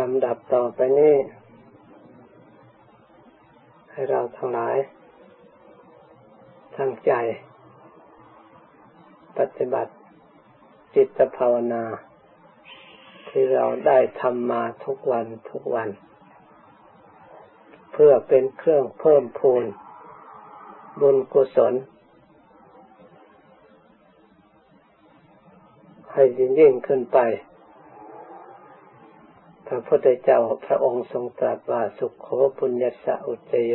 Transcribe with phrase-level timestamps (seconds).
[0.12, 1.16] ำดับต่อไปนี้
[3.90, 4.76] ให้เราทั้งหลาย
[6.76, 7.12] ทั้งใจ
[9.38, 9.92] ปฏิบัติ
[10.94, 11.84] จิตภาวนา
[13.28, 15.88] ที่เราได้ทำมาทุกวันทุกวัน
[17.92, 19.64] เพื่อเป็นเครื่องเพิ่มพูน
[21.00, 21.74] บุญกุศล
[26.12, 27.18] ให้ยิ่งยิ่งขึ้นไป
[29.70, 32.28] พระพุทธเจ้าพระองค์ทรงตรัสว่าสุขโข
[32.58, 33.74] ปุญญสะอุจโย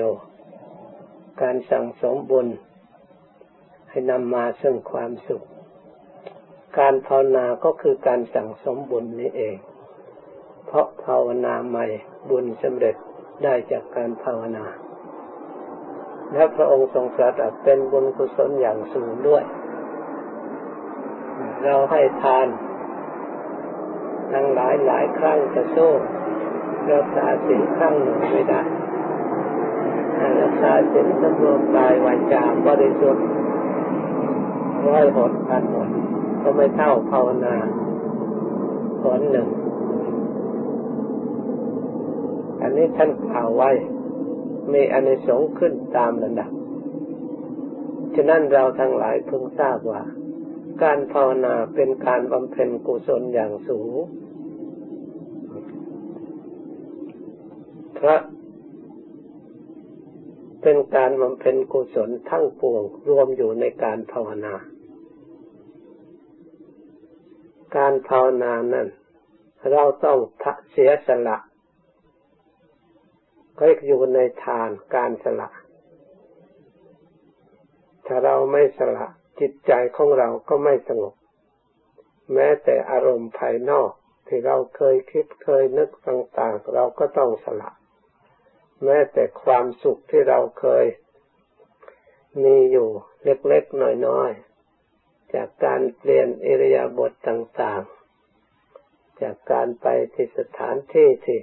[1.41, 2.47] การสั่งสมบุญ
[3.89, 5.43] ให้นำมาซึ่งความสุข
[6.79, 9.57] การภาวนาก็คือการสั่งสมบุญนี้เอง
[10.65, 11.85] เพราะภาวนาใหม่
[12.29, 12.95] บุญสำเร็จ
[13.43, 14.65] ได้จากการภาวนา
[16.33, 19.43] และพระองค์ทรงตรัสเป็นบุญกุศลอย่างสูงด้วย
[21.63, 22.47] เราให้ทาน
[24.33, 25.91] ทั้งหลายหลายครั้งจะสู้
[26.93, 28.61] รักษาสิ่งครั้งหนึ่งไม่ได้
[30.41, 33.25] รักษาสิ่งสำรวมกายวาจาบริสุทธิ์
[34.87, 35.89] ร้อยหดพันหด
[36.41, 37.55] ก็ไม่เท่าภาวนา
[39.01, 39.47] ผลหนึ่ง
[42.61, 43.71] อันนี้ท่านกล่าวไว้
[44.73, 46.51] มีอนิสงส์ขึ้นตามระดับ
[48.15, 50.01] ฉะนั้นเราทั้งหลายเพิ่งทราบว่า
[50.83, 53.93] การภาวนาเป็นการบำเพ็ญกุศลอย่างสูง
[57.97, 58.17] พระ
[60.61, 64.53] เป็นการบำเพ็ญกุศลทั้งปวงรวมอยู่ในการภาวนา
[67.77, 68.87] การภาวนานั้น
[69.71, 70.17] เราต้อง
[70.71, 71.37] เสียสละ
[73.59, 75.49] ก็อยู่ในทานการสละ
[78.05, 79.07] ถ้าเราไม่สละ
[79.41, 81.13] จิตใจของเราก็ไม่สงบ
[82.33, 83.91] แม้แต่อารมณ์ภายนอก
[84.27, 87.71] ที่เราเคยคิดเคยนึกต่างๆ เราก็ต้องสละ
[88.83, 90.85] แม้แต่ความสุขที่เราเคย
[92.43, 92.89] มีอยู่
[93.23, 101.39] เล็กๆน้อยๆ จากการเปลี่ยนอิริยาบถต่างๆ จากการไปที่สถานที่ที่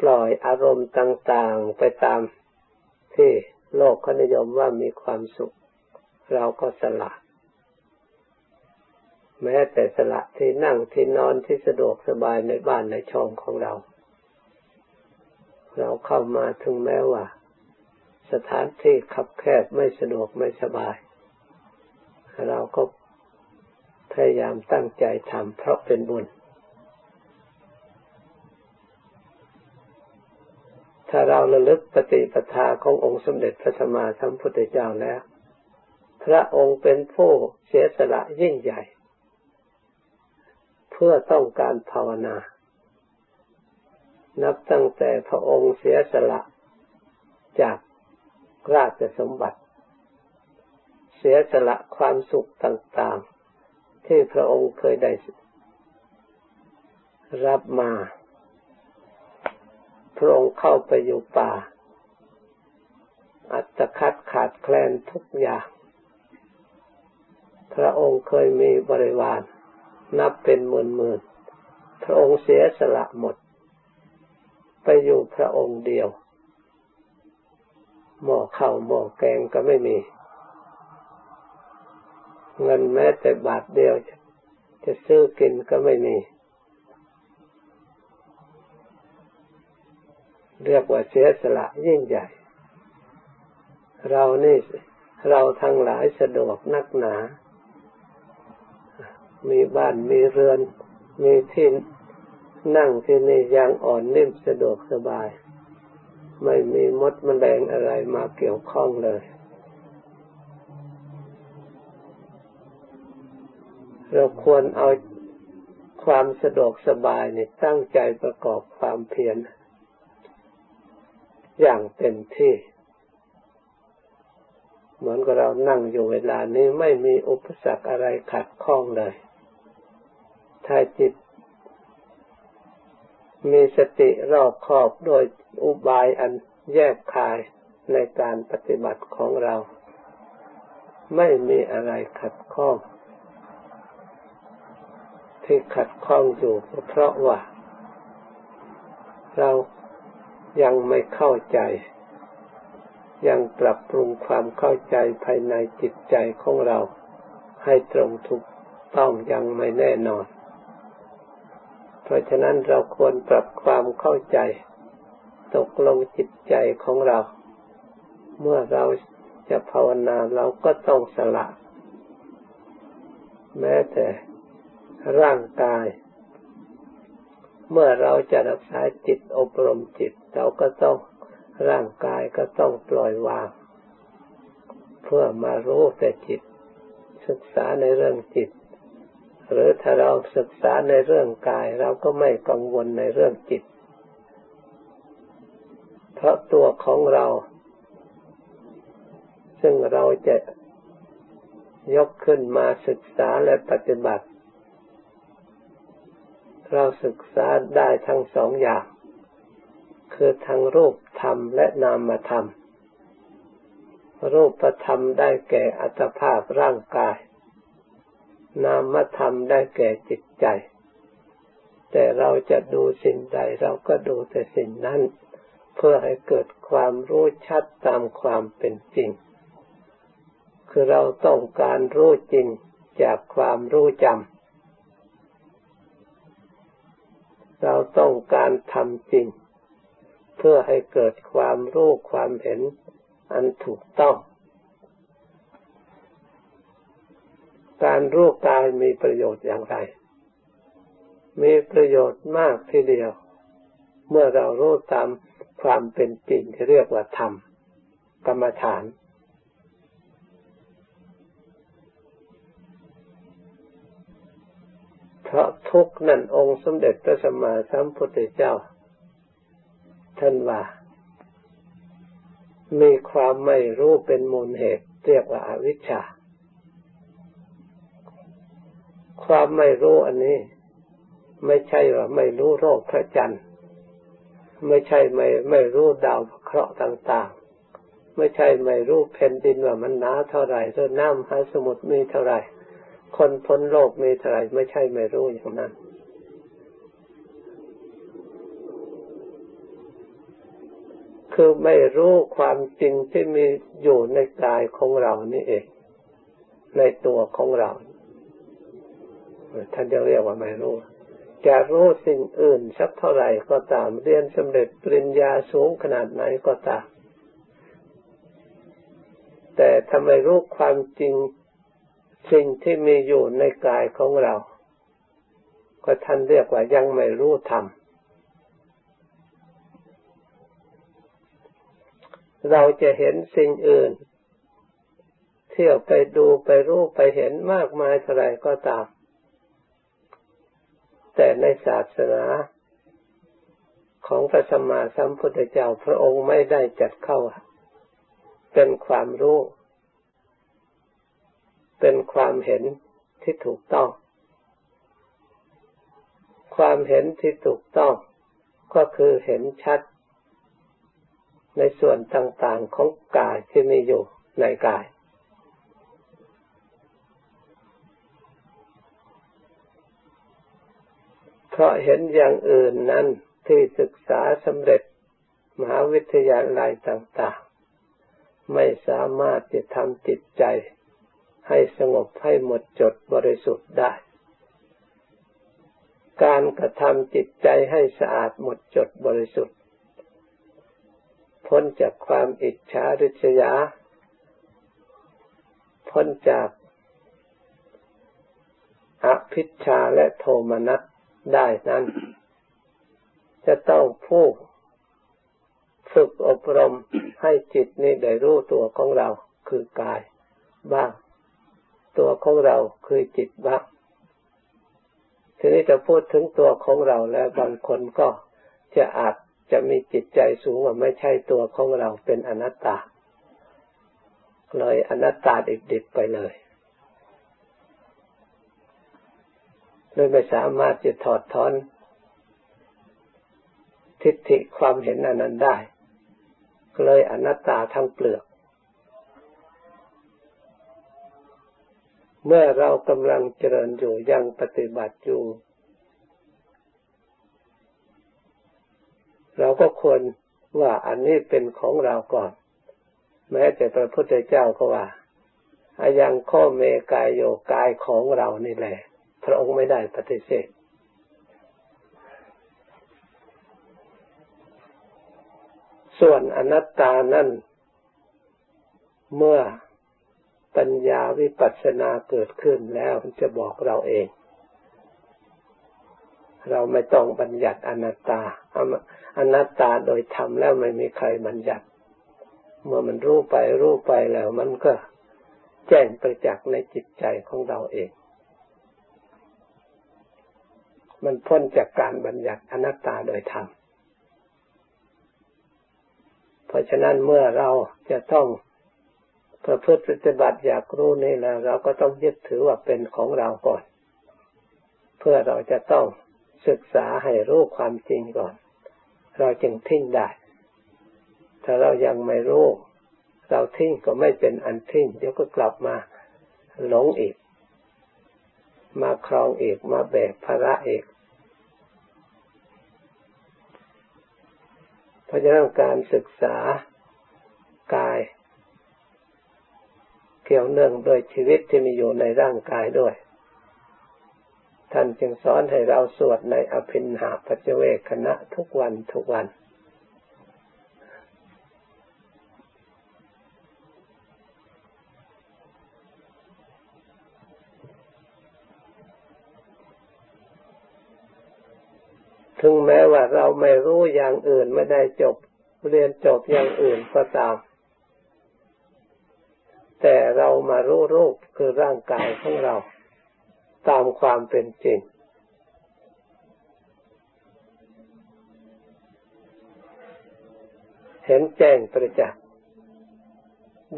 [0.00, 2.20] ปล่อยอารมณ์ต่างๆ ไปตาม
[3.16, 3.32] ที่
[3.76, 5.54] โลกเขานิยมว่ามีความสุข
[6.34, 7.12] เราก็สละ
[9.42, 13.72] แม้แต่สละที่นั่งที่นอนที่สะดวกสบายในบ้านในช่องของเรา
[15.78, 17.24] เราเข้ามาถึงแม้ว่า
[18.32, 20.96] สถานที่ขับแคบไม่สะดวกไม่สบาย
[22.48, 22.82] เราก็
[24.12, 26.24] พยายามตั้งใจทำเพราะเป็นบุญ
[31.10, 35.20] ถ้าเราระลึกปฏิปทาขององค์สมเด็จพระสัมมาสัมพุทธเจ้าแล้ว
[36.32, 37.30] ระองค์เป็นผู้
[37.66, 38.82] เสียสละยิ่งใหญ่
[40.90, 42.36] เพื่อต้องการภาวนา
[44.42, 46.40] นับตั้งแต่พระองค์เสียสละ
[47.60, 47.78] จาก
[48.74, 49.58] ราชสมบัติ
[51.18, 55.12] เสียสละความสุขต่างๆ ที่พระองค์เคยได้
[57.46, 57.92] รับมา
[60.18, 61.52] พระองค์เข้าไปอยู่ป่า
[63.52, 65.66] อัตคัดขาดแคลนทุกอย่าง
[67.82, 69.40] พระองค์เคยมีบริวาร
[70.18, 73.36] นับเป็นหมื่นๆพระองค์เสียสละหมด
[74.84, 76.08] ไปอยู่พระองค์เดียว
[78.24, 79.96] หม้อข้าวหม้อแกงก็ไม่มี
[82.62, 83.94] เงินแม้แต่บาทเดียว
[84.84, 86.16] จะซื้อกินก็ไม่มี
[90.64, 92.26] เรียกว่าเสียสละยิ่งใหญ่
[94.10, 94.56] เรานี่
[95.28, 97.14] เราทั้งหลายสะดวกนักหนา
[99.50, 100.58] มีบ้านมีเรือน
[101.22, 101.68] มีที่
[102.76, 105.28] นั่งที่นี่ยังอ่อนนิ่มสะดวกสบาย
[106.44, 109.22] ไม่มีมดมแมลงอะไรมาเกี่ยวข้องเลย
[114.12, 114.88] เราควรเอา
[116.04, 119.36] ความสะดวกสบายนี่ตั้งใจประกอบความเพียร
[121.60, 122.54] อย่างเต็มที่
[124.98, 129.14] เหมือนกับเรานั่งอยู่เวลานี้ไม่มีอุปสรรคอะไรขัดข้องเลย
[130.68, 131.12] ถ้าจิต
[133.50, 135.24] มีสติรอบคอบโดย
[135.62, 136.32] อุบายอัน
[136.74, 137.38] แยกคาย
[137.92, 139.54] ในการปฏิบัติของเรา
[141.16, 142.76] ไม่มีอะไรขัดข้อง
[145.44, 146.54] ที่ขัดข้องอยู่
[146.88, 147.38] เพราะว่า
[149.38, 149.50] เรา
[150.62, 151.58] ยังไม่เข้าใจ
[153.28, 156.78] ยังปรับปรุงความเข้าใจภายในจิตใจของเรา
[157.64, 158.44] ให้ตรงถูก
[158.96, 160.26] ต้องยังไม่แน่นอน
[162.08, 164.38] เพราะฉะนั้นเราควรปรับความเข้าใจ
[165.56, 167.18] ตกลงจิตใจของเรา
[168.40, 168.84] เมื่อเรา
[169.50, 171.46] จะภาวนาเราก็ต้องสละ
[173.60, 174.06] แม้แต่
[175.20, 175.86] ร่างกาย
[177.70, 180.96] เมื่อเราจะรักษาจิตอบรมจิต เราก็ต้อง
[181.68, 183.48] ร่างกายก็ต้องปล่อยวาง
[185.04, 186.40] เพื่อมารู้แต่จิต
[187.28, 188.50] ศึกษาในเรื่องจิต
[189.50, 193.62] หรือถ้าเราศึกษาในเรื่องกาย เราก็ไม่กังวลในเรื่องจิต
[196.14, 197.26] เพราะตัวของเรา
[199.60, 200.36] ซึ่งเราจะ
[201.96, 204.26] ยกขึ้นมาศึกษาและปฏิบัติ
[206.72, 207.46] เราศึกษา
[207.76, 208.84] ได้ทั้งสองอย่าง
[210.14, 212.46] คือทั้งรูปธรรมและนามธรรม
[214.32, 217.16] รูปธรรมได้แก่อัตภาพร่างกาย
[218.64, 220.46] นามธรรมได้แก่จิตใจ
[221.92, 225.00] แต่เราจะดูสิ่งใดเราก็ดูแต่สิ่งนั้น
[225.76, 229.10] เพื่อให้เกิดความรู้ชัดตามความเป็นจริง
[230.70, 232.46] คือเราต้องการรู้จริง
[233.02, 234.38] จากความรู้จำ
[237.62, 239.26] เราต้องการทำจริง
[240.36, 242.60] เพื่อให้เกิดความรู้ความเห็น
[243.32, 244.16] อันถูกต้อง
[247.84, 249.76] การรู้กายมีประโยชน์อย่างไร
[251.42, 253.10] มีประโยชน์มากทีเดียว
[254.10, 255.08] เมื่อเรารู้ตาม
[255.62, 257.32] ความเป็นจริงที่เรียกว่าธรรม
[258.26, 258.82] กรรมฐาน
[265.24, 268.52] เพราะทุกนั่นองค์สมเด็จพระสัมมาสัมพุทธเจ้า
[270.18, 270.62] ท่านว่า
[272.80, 276.00] มีความไม่รู้เป็นมูลเหตุ เรียกว่าอาวิชชา
[279.24, 280.38] ความไม่รู้อันนี้
[281.46, 283.40] ไม่ใช่ว่าไม่รู้โรคพระจันทร์
[284.68, 287.30] ไม่ใช่ไม่ไม่รู้ดาวเคราะห์ต่าง
[287.74, 292.40] ๆ ไม่ใช่ไม่รู้แผ่นดินว่ามันหนาเท่าไหร่หรือน้ำหาสมุทรมีเท่าไหร่
[293.16, 295.72] คนพ้นโลกมีเท่าไหร่ไม่ใช่ไม่รู้อย่างนั้น
[301.34, 303.46] คือไม่รู้ความจริงที่มี
[303.82, 305.64] อยู่ในกายของเรานี่เอง
[306.76, 307.70] ในตัวของเรา
[309.74, 310.74] ท่านจะเรียกว่าไม่รู้
[311.46, 316.84] จะรู้สิ่งอื่นสักเท่าไหร่ก็ตาม เรียนสำเร็จปริญญาสูงขนาดไหนก็ตาม
[319.56, 321.14] แต่ทำไมรู้ความจริง
[322.32, 324.34] สิ่งที่มีอยู่ในกายของเรา
[325.84, 327.64] ก็ท่านเรียกว่ายังไม่รู้ธรรม
[332.50, 333.90] เราจะเห็นสิ่งอื่น
[335.50, 338.84] เที่ยวไปดูไปรู้ไปเห็นมากมายเท่าไรก็ตาม
[341.20, 342.24] แต่ในศาสนา
[344.06, 347.18] ของพระสัมมาสัมพุทธเจ้าพระองค์ไม่ได้จัดเข้า
[348.54, 349.38] เป็นความรู้
[351.80, 352.62] เป็นความเห็น
[353.22, 353.88] ที่ถูกต้อง
[356.56, 357.94] ความเห็นที่ถูกต้อง
[358.74, 359.80] ก็คือเห็นชัด
[361.58, 362.88] ในส่วนต่างๆของ
[363.18, 364.02] กายที่มีอยู่
[364.40, 364.84] ในกาย
[371.47, 373.06] เพ ราะเห็นอย่างอื่นนั้น
[373.46, 374.82] ที่ศึกษาสำเร็จ
[375.58, 380.44] มหาวิทยาลัยต่างๆ ไม่สามารถจะทำจิตใจ
[381.48, 383.92] ให้สงบให้หมดจดบริสุทธิ์ได้
[386.24, 389.56] การกระทำจิตใจให้สะอาดหมดจดบริสุทธิ์
[391.48, 393.52] พ้นจากความอิจฉาริษยา
[395.90, 396.48] พ้นจาก
[399.04, 400.82] อภิชาและโทมนัส
[401.34, 401.84] ได้นั้น
[403.46, 404.32] จะต้องพูด
[405.92, 406.72] ฝึกอบรม
[407.22, 409.08] ให้จิตนี้ได้รู้ตัวของเรา
[409.48, 410.00] คือกาย
[410.72, 410.90] บ้าง
[411.98, 412.56] ตัวของเรา
[412.86, 413.62] คือจิตบ้าง
[415.38, 418.08] ทีนี้จะพูดถึงตัวของเราแล้วบางคนก็
[418.76, 419.14] จะอาจ
[419.52, 422.76] จะมีจิตใจสูงว่าไม่ใช่ตัวของเราเป็นอนัตตา
[424.58, 425.34] เลยอนัตตา
[425.72, 426.32] ดิบๆไปเลย
[429.98, 431.52] เลยไม่สามารถจะถอดถอน
[434.02, 435.56] ทิฏฐิความเห็นอันนั้นได้
[436.84, 438.24] เลยอนัตตาทั้งเปลือก
[442.26, 445.22] เมื่อเรากำลังเจริญอยู่ยังปฏิบัติอยู่
[449.38, 450.00] เราก็ควร
[450.60, 452.32] ว่าอันนี้เป็นของเราก่อน
[453.32, 454.86] แม้แต่พระพุทธเจ้าก็ว่า
[455.80, 456.62] อายังข้อเม
[456.92, 458.78] กายโยกายของเรานี่แหละ
[459.30, 460.46] ระองค์ไม่ได้ปฏิเสธ
[466.00, 467.28] ส่วนอนัตตานั่น
[469.16, 469.40] เมื่อ
[470.56, 474.06] ปัญญาวิปัสสนาเกิดขึ้นแล้วจะบอกเราเอง
[476.50, 478.20] เราไม่ต้องบัญญัติอนัตตา
[479.18, 481.66] อนัตตาโดยธรรมแล้วไม่มีใครบัญญัติ
[482.64, 484.72] เมื่อมันรู้ไปรู้ไปแล้วมันก็
[485.68, 487.90] แจ้งประจักษ์ในจิตใจของเราเอง
[491.04, 493.46] มันพ้นจากการบัญญัติอนัตตาโดยธรรม
[496.46, 497.50] เพราะฉะนั้นเมื่อเรา
[497.90, 498.26] จะต้อง
[499.46, 503.62] ประพฤติปฏิบัติอยากรู้นี่แล้วเราก็ต้องยึดถือว่าเป็นของเราก่อน
[504.98, 505.86] เพื่อเราจะต้อง
[506.48, 508.34] ศึกษาให้รู้ความจริงก่อน
[509.18, 510.08] เราจึงทิ้งได้
[511.44, 512.46] ถ้าเรายังไม่รู้
[513.30, 515.74] เราทิ้งก็ไม่เป็นอันทิ้งเดี๋ยวก็กลับมา
[516.68, 517.14] หลงอีก
[518.82, 520.84] มาครองเอกมาแบกภาระเอก
[525.06, 526.36] เพราะฉะนั้นการศึกษา
[527.76, 527.98] กาย
[530.24, 532.94] เกี่ยวเนื่องโดยชีวิตที่มีอยู่ในร่างกายด้วย
[534.72, 539.26] ท่านจึงสอนให้เราสวดในอภินหาปัจเวกคณะทุกวันทุกวัน
[552.40, 555.16] ถึงแม้ว่าเราไม่รู้อย่างอื่นไม่ได้จบ
[555.68, 557.36] เรียนจบอย่างอื่นก็ตาม
[559.82, 562.54] แต่เรามารู้รูปคือร่างกายของเรา
[563.68, 564.78] ตามความเป็นจริง
[571.06, 572.22] เห็นแจ้งประจักษ์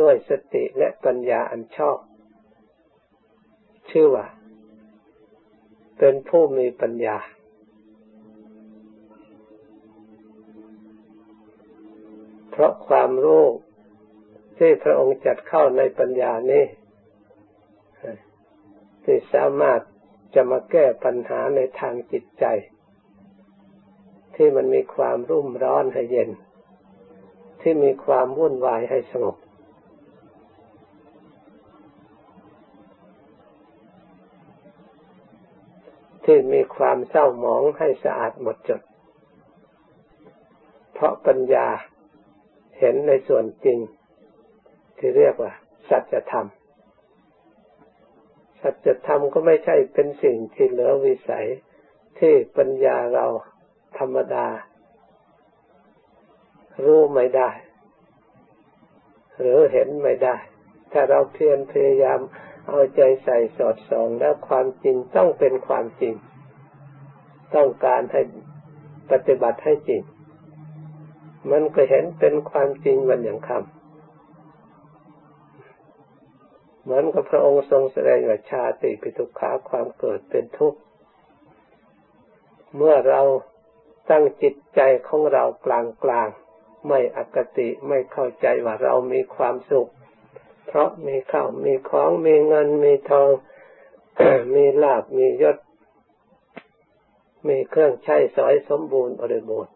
[0.00, 1.98] ด้วยสติและปัญญาอันชอบ
[3.90, 4.26] ชื่อว่า
[5.98, 7.16] เป็นผู้มีปัญญา
[12.60, 13.44] ราะความรู้
[14.58, 16.64] ที่พระองค์จัดเข้าในปัญญานี้
[19.04, 19.80] ที่สามารถ
[20.34, 22.44] จะมาแก้ปัญหาในทางจิตใจ
[24.36, 26.30] ที่มันมีความรุ่มร้อนให้เย็น
[27.60, 29.36] ที่มีความวุ่นวายให้สงบ
[36.24, 38.82] ที่มีความเศร้าหมองให้สะอาดหมดจด
[40.92, 41.66] เพราะปัญญา
[42.80, 43.78] เห็นในส่วนจริง
[44.98, 45.52] ที่เรียกว่า
[45.88, 46.46] สัจธรรม
[48.62, 51.46] สัจธรรมก็ไม่ใช่เป็นสิ่งที่เหลือวิสัย
[52.18, 53.26] ที่ปัญญาเรา
[53.98, 54.46] ธรรมดา
[56.84, 57.50] รู้ไม่ได้
[59.38, 60.36] หรือเห็นไม่ได้
[60.92, 62.20] ถ้าเราเพียรพยายาม
[62.66, 66.14] เอาใจใส่สอดส่องแล้วความจริงต้องเป็นความจริง
[67.54, 68.20] ต้องการให้
[69.10, 70.02] ปฏิบัติให้จริง
[71.50, 73.70] มันก็เห็นเป็นความจริงวันอย่างคำ
[76.82, 80.78] เหมือนกับพระองค์ทรงแสดงว่าชาติปิทุกขาความเกิดเป็นทุกข์
[82.76, 83.20] เมื่อเรา
[84.10, 86.28] ตั้งจิตใจของเรากลางกลาง
[86.88, 89.90] ไม่อคติไม่เข้าใจว่าเรามีความสุข
[90.66, 93.28] เพราะมีข้าวมีของมีเงินมีทอง
[94.54, 95.56] มีลาบมียศ
[97.48, 99.72] มีเครื่องใช้สอยสมบูรณ์บริบูรณ์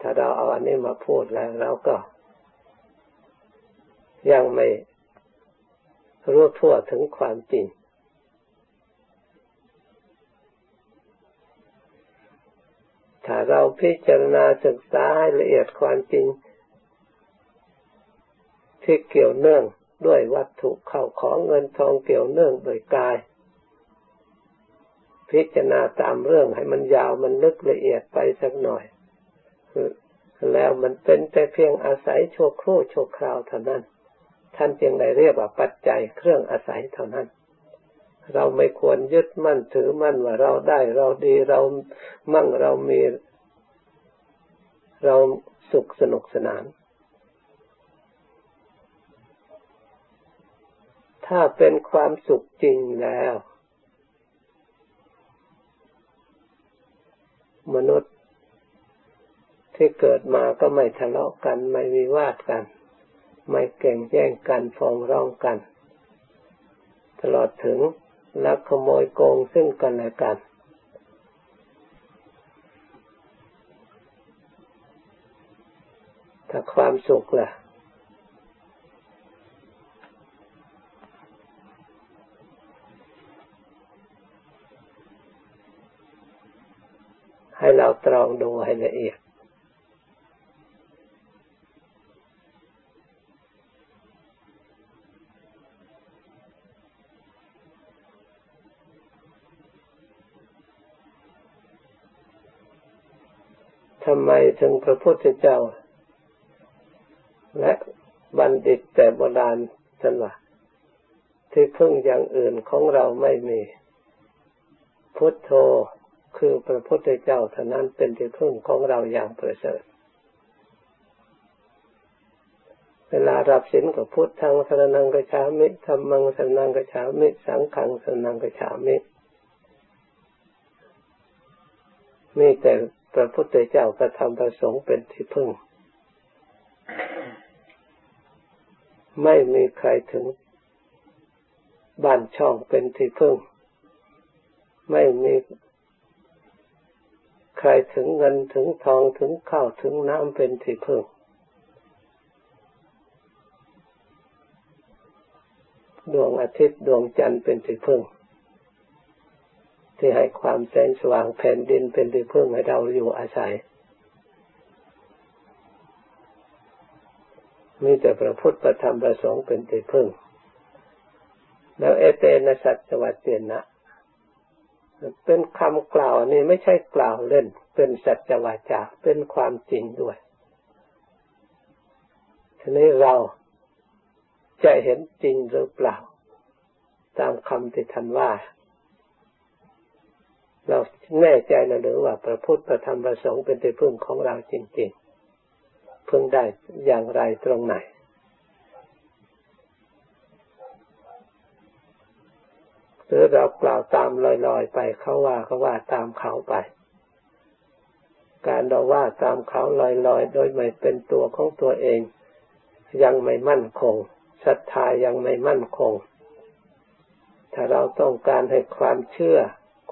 [0.00, 1.96] ถ้าเราเอาอันนี้มาพูดแล้วเราก็
[4.32, 4.68] ยังไม่
[6.32, 7.66] รู้ทั่วถึงความจริง
[13.26, 16.26] ถ้าเราพิจารณาศึกษาให้ละเอียดความจริง
[18.82, 19.64] ที่เกี่ยวเนื่อง
[20.06, 23.16] ด้วยวัตถุเข้าของเงินทองเกี่ยวเนื่องโดยกาย
[25.30, 28.84] พิจารณาตามเรื่องให้มันยาวมันลึกละเอียดไปสักหน่อย
[30.52, 33.82] แล้วมันเป็นแต่เพียงอาศัยโชครู่ชั่วคราวเท่านั้น
[34.56, 37.26] ท่านจึงได้เรียกว่าปัจจัยเครื่องอาศัยเท่านั้น
[38.34, 41.60] เราไม่ควรยึดมั่นถือมั่นว่าเราได้เราดีเรา
[42.32, 43.00] มั่งเรามี
[45.04, 45.16] เรา
[45.72, 46.64] สุขสนุกสนาน
[51.26, 53.34] ถ้าเป็นความสุขจริงแล้ว
[57.74, 58.12] มนุษย์
[59.82, 62.62] ที่เกิดมาก็ไม่ทะเลาะกัน ไม่วิวาทกัน
[63.50, 65.58] ไม่เก่งแย่งกันฟ้องร้องกัน
[67.20, 67.78] ตลอดถึง
[68.44, 70.36] ลักขโมยโกงซึ่งกันและกัน
[76.50, 77.48] ถ้าความสุขล่ะ
[87.58, 89.18] ให้เราตรองดูให้ละเอียด
[104.04, 104.30] ทำไม
[104.60, 105.58] ถึงพระพุทธเจ้า
[107.60, 107.72] และ
[108.38, 109.56] บัณฑิตแต่โบราณ
[110.02, 110.32] สันว่า
[111.52, 113.60] ที่พึ่งอย่างอื่นของเราไม่มี
[115.16, 115.50] พุทโธ
[116.38, 119.82] คือพระพุทธเจ้าเท่านั้นเป็นที่พึ่งของเราอย่างประเสริฐ
[123.10, 128.96] เวลารับสินกับพุทธังสรนังกชามิธรรมังสรนังกชามิ สังฆังสรนังกชามิ
[132.38, 132.74] มีแต่
[133.14, 135.48] พระพุทธเจ้าประธรรมประสงค์เป็นที่พึ่ง
[139.24, 140.24] ไม่มีใครถึง
[142.04, 143.34] บ้านช่องเป็นที่พึ่ง
[144.90, 145.34] ไม่มี
[147.58, 151.02] ใครถึงเงินถึงทองถึงข้าวถึงน้ำเป็นที่พึ่ง
[156.12, 158.00] ดวงอาทิตย์ดวงจันทร์เป็นที่พึ่ง
[160.00, 163.52] ที่ให้ความแสงสว่างแผ่นดินเป็นที่พึ่งให้เราอยู่อาศัย
[167.84, 170.06] มีแต่พระพุทธประธรรมประสงค์เป็นที่พึ่ง
[171.78, 173.60] แล้วเอเตนะสัจวัตเจนะ
[175.24, 180.16] เป็นคำกล่าวนี่ไม่ใช่กล่าวเล่น เป็นสัจวาจาเป็นความจริงด้วย
[182.60, 183.14] ทีนี้เรา
[184.64, 185.96] จะเห็นจริงหรือเปล่า
[187.18, 188.30] ตามคำที่ท่านว่า
[190.70, 190.80] เรา
[191.20, 194.90] แน่ใจนะหรือว่าพระพุทธประธรรมประสงค์เป็นที่พึ่งของเราจริง
[195.48, 196.44] ๆ พึ่งได้
[196.86, 197.74] อย่างไรตรงไหน
[203.06, 204.10] หรือเรากล่าวตาม
[204.46, 206.54] ลอยๆไปเขาว่าเขาว่าตามเขาไป
[208.46, 212.00] การเราว่าตามเขาลอยๆ โดยไม่เป็นตัวของตัวเอง
[213.02, 213.96] ยังไม่มั่นคง
[214.44, 215.92] ศรัทธายังไม่มั่นคง
[217.54, 219.38] ถ้าเราต้องการให้ความเชื่อ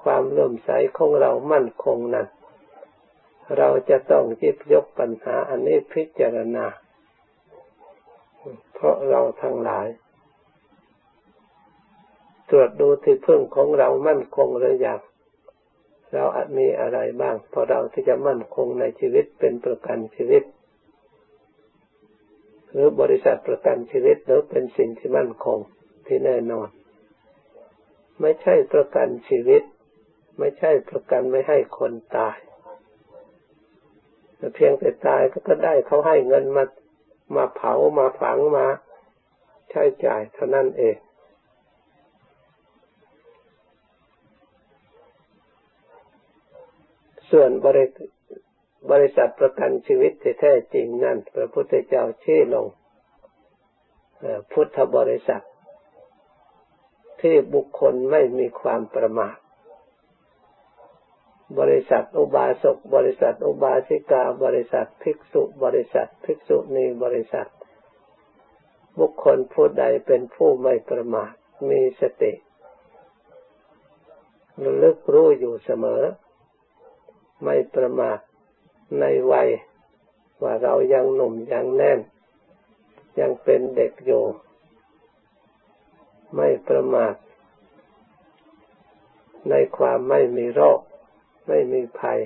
[0.01, 2.27] ความเลื่อมใสของเรามั่นคงนั้น
[3.57, 6.65] เราจะต้องจิบยกปัญหาอันนี้พิจารณา
[8.73, 9.87] เพราะเราทั้งหลาย
[12.49, 14.99] ตรวจดูที่พึ่งของเรามั่นคงหรือยัง
[16.13, 20.43] เราอาจมีอะไรบ้าง พอเราที่จะมั่นคงในชีวิตเป็นประกันชีวิต
[22.71, 25.57] หรือบริษัทประกันชีวิตหรือเป็นสิ่งที่มั่นคง
[26.07, 26.67] ที่แน่นอน
[28.21, 29.61] ไม่ใช่ประกันชีวิต
[30.39, 32.37] ไม่ใช่ประกันไม่ให้คนตาย
[34.37, 36.63] แต่เพียงแต่ตายก็ได้เขาให้เงินมา
[37.35, 38.67] มาเผามาฝังมา
[39.69, 40.97] ใช้จ่ายเท่านั้นเอง
[47.31, 47.85] ส่วนบริ
[48.91, 52.67] บริษัทประกันชีวิตแท้จริงนั่นพระพุทธเจ้าชี้ลง
[54.51, 55.43] พุทธบริษัท
[57.21, 59.37] ที่บุคคลไม่มีความประมาท
[61.57, 67.49] บริษัทอุบาสกบริษัทอุบาสิกา บริษัทภิกษุ บริษัทภิกษุณีบริษัท
[68.99, 71.31] บุคคลผู้ใดเป็นผู้ไม่ประมาท
[71.69, 72.33] มีสติ
[74.63, 76.03] ระลึกรู้อยู่เสมอ
[77.43, 78.19] ไม่ประมาท
[78.99, 79.49] ในวัย
[80.43, 81.99] ว่าเรายังหนุ่มยังแน่น
[83.19, 84.23] ยังเป็นเด็กอยู่
[86.35, 87.13] ไม่ประมาท
[89.49, 90.79] ในความไม่มีโรค
[91.49, 92.19] ไม่มีภัย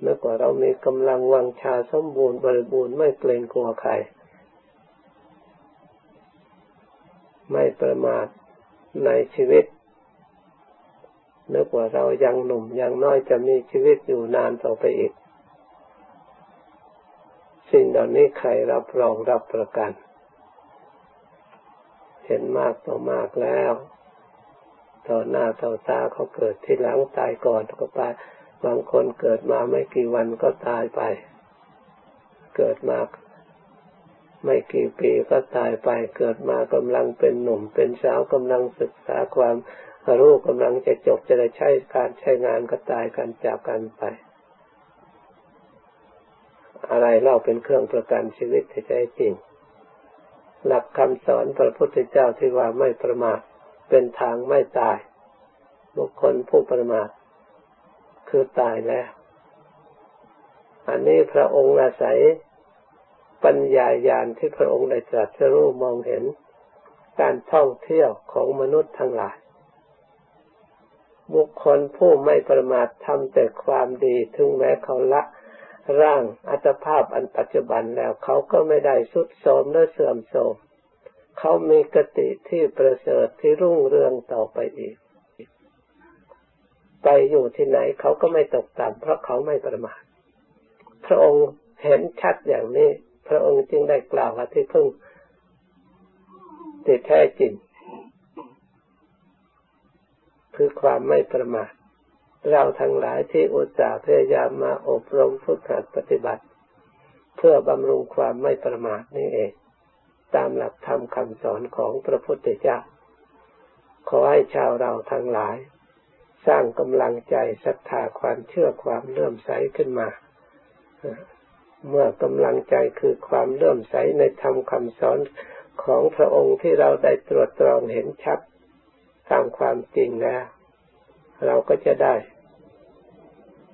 [0.00, 3.92] เมื่อก่าเรามีกำลังวังชาสมบูรณ์บริบูรณ์ไม่เกรงกลัวใคร
[7.50, 8.26] ไม่ประมาท
[9.04, 9.64] ในชีวิต
[11.54, 15.12] นึกว่าเรายังหนุ่มยังน้อยจะมีชีวิตอยู่นานต่อไปอีก
[17.72, 19.90] สิ่งเหล่านี้ใครรับรองรับประกัน
[22.26, 23.72] เห็นมากต่อมากแล้ว
[25.08, 28.00] ต่อหน้าต่อตาเขาเกิดที่หลังตายก่อนก็ไป
[28.64, 31.02] บางคนเกิดมาไม่กี่วันก็ตายไป
[32.56, 32.98] เกิดมา
[34.44, 39.56] ไม่กี่ปีก็ตายไป เกิดมากำลังเป็นหนุ่มเป็นสาวกำลังศึกษาความ
[40.20, 44.02] รู้กำลังจะจบจะได้ใช้การใช้งานก็ตายกันจากกันไป
[46.90, 49.32] อะไรเล่าเป็นเครื่องประกันชีวิตที่แท้จริง
[50.66, 53.40] หลักคำสอนพระพุทธเจ้าที่ว่าไม่ประมาท
[53.94, 54.98] เป็นทางไม่ตาย
[55.96, 57.08] บุคคลผู้ประมาท
[58.28, 59.08] คือตายแล้ว
[60.88, 62.18] อันนี้พระองค์อาศัย
[63.44, 66.24] ปัญญาญาณที่พระองค์ได้ตรัสรู้มองเห็น
[67.20, 69.36] การท่องเที่ยวของมนุษย์ทั้งหลาย
[71.34, 75.22] บุคคลผู้ไม่ประมาททำแต่ความดีถึงแม้เขาละ
[76.00, 80.54] ร่างอัตภาพอันปัจจุบันแล้วเขาก็ไม่ได้สุดโทมและเสื่อมโทรม
[81.44, 84.96] เขามีกติที่ประเสริฐที่รุ่งเรืองต่อไปอีก
[87.04, 90.00] ไปอยู่ที่ไหนเขาก็ไม่ตกต่ำเพราะเขาไม่ประมาท
[91.06, 91.46] พระองค์
[91.82, 92.90] เห็นชัดอย่างนี้
[93.28, 94.86] พระองค์จึงได้กล่าวว่าที่พึ่ง
[96.84, 97.52] ที่แท้จริง
[100.56, 101.70] คือความไม่ประมาท
[102.50, 106.42] เราทั้งหลายที่อุตส่าห์พยายามมาอบรมฝึกหัดปฏิบัติ
[107.36, 109.52] เพื่อบำรุงความไม่ประมาทนี่เอง
[110.36, 112.78] ตามหลักธรรมคำสอนของพระพุทธเจ้า
[114.08, 115.56] ขอให้ชาวเราทั้งหลาย
[116.46, 120.08] สร้างกำลังใจศรัทธาความเชื่อความเลื่อมใสขึ้นมา
[121.88, 125.18] เมื่อกำลังใจคือความเลื่อมใสในธรรมคำสอน
[125.84, 128.38] ของพระองค์ที่เราได้ตรวจตรองเห็นชัด
[129.30, 130.44] ตามความจริงแล้ว
[131.46, 132.14] เราก็จะได้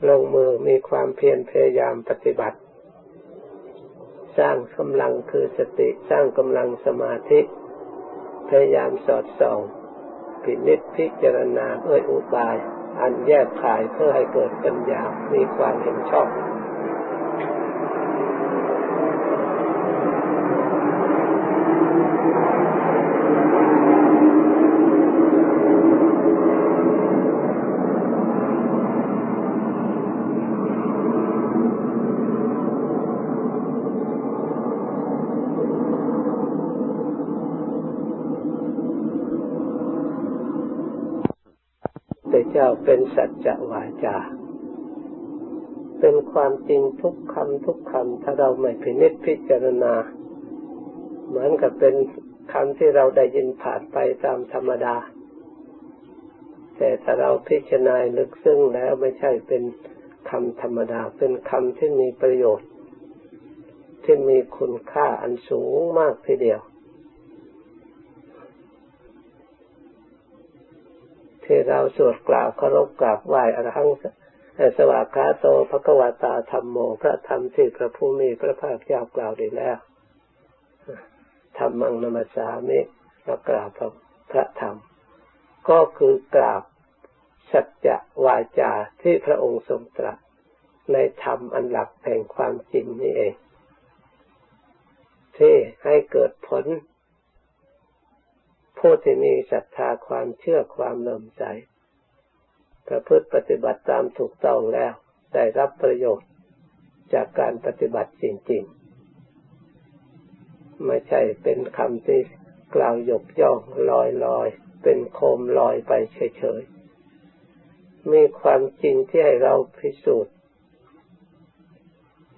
[0.08, 2.58] ลงมือมีความเพียรพยายามปฏิบัติ
[4.38, 7.40] สร้างกำลังคือสติสร้างกำลังสมาธิ
[8.48, 9.60] พยายามสอดส่อง
[10.42, 12.56] พินิจพิจารณาด้วยอุบาย
[13.00, 16.28] อันแยกขายเพื่อให้เกิดปัญญา มีความเห็นชอบ
[42.90, 44.16] เป็นสัจจะวาจา
[46.00, 49.94] เป็นความจริงทุกคำทุกคำถ้าเราไม่พินิจพิจารณา
[51.28, 51.94] เหมือนกับเป็น
[52.52, 54.96] คำที่เราได้ยินผ่านไปตามธรรมดา
[56.76, 59.62] แต่ถ้าเราพิจารณาลึกซึ้งแล้วไม่ใช่เป็น
[60.30, 62.68] คำธรรมดา เป็นคำที่มีประโยชน์
[64.04, 66.60] ที่มีคุณค่าอันสูงมากทีเดียว
[71.48, 73.88] ที่เราสวดกล่าวเคารพกราบไหว้อรหัง
[74.78, 79.78] สวากขาโตภะกวาตาธรรมโมพระธรรมที่พระผู้มีพระภาคเจ้ากล่าวดีแล้ว
[81.58, 82.80] ธรรมังนมัสสามิ
[83.24, 83.70] เรากราบ
[84.30, 84.76] พระธรรม
[85.70, 86.62] ก็คือกราบ
[87.52, 90.18] สัจจะวาจาที่พระองค์ทรงตรัส
[90.92, 93.34] ในธรรมอันหลักแห่งความจริงนี่เอง
[95.38, 96.30] ที่ให้เกิด
[99.02, 101.42] ที่มีศรัทธาความเชื่อความเลื่อมใส
[102.88, 104.92] ประพฤติปฏิบัติตามถูกต้องแล้ว
[105.34, 106.30] ได้รับประโยชน์
[107.14, 112.20] จากการปฏิบัติจริงๆ ไม่ใช่เป็นคำที่
[112.74, 113.58] กล่าวยกย่อง
[113.90, 114.48] ลอยลอย
[114.82, 115.92] เป็นโคมลอยไป
[116.36, 120.34] เฉยๆ มีความจริงที่ให้เราพิสูจน์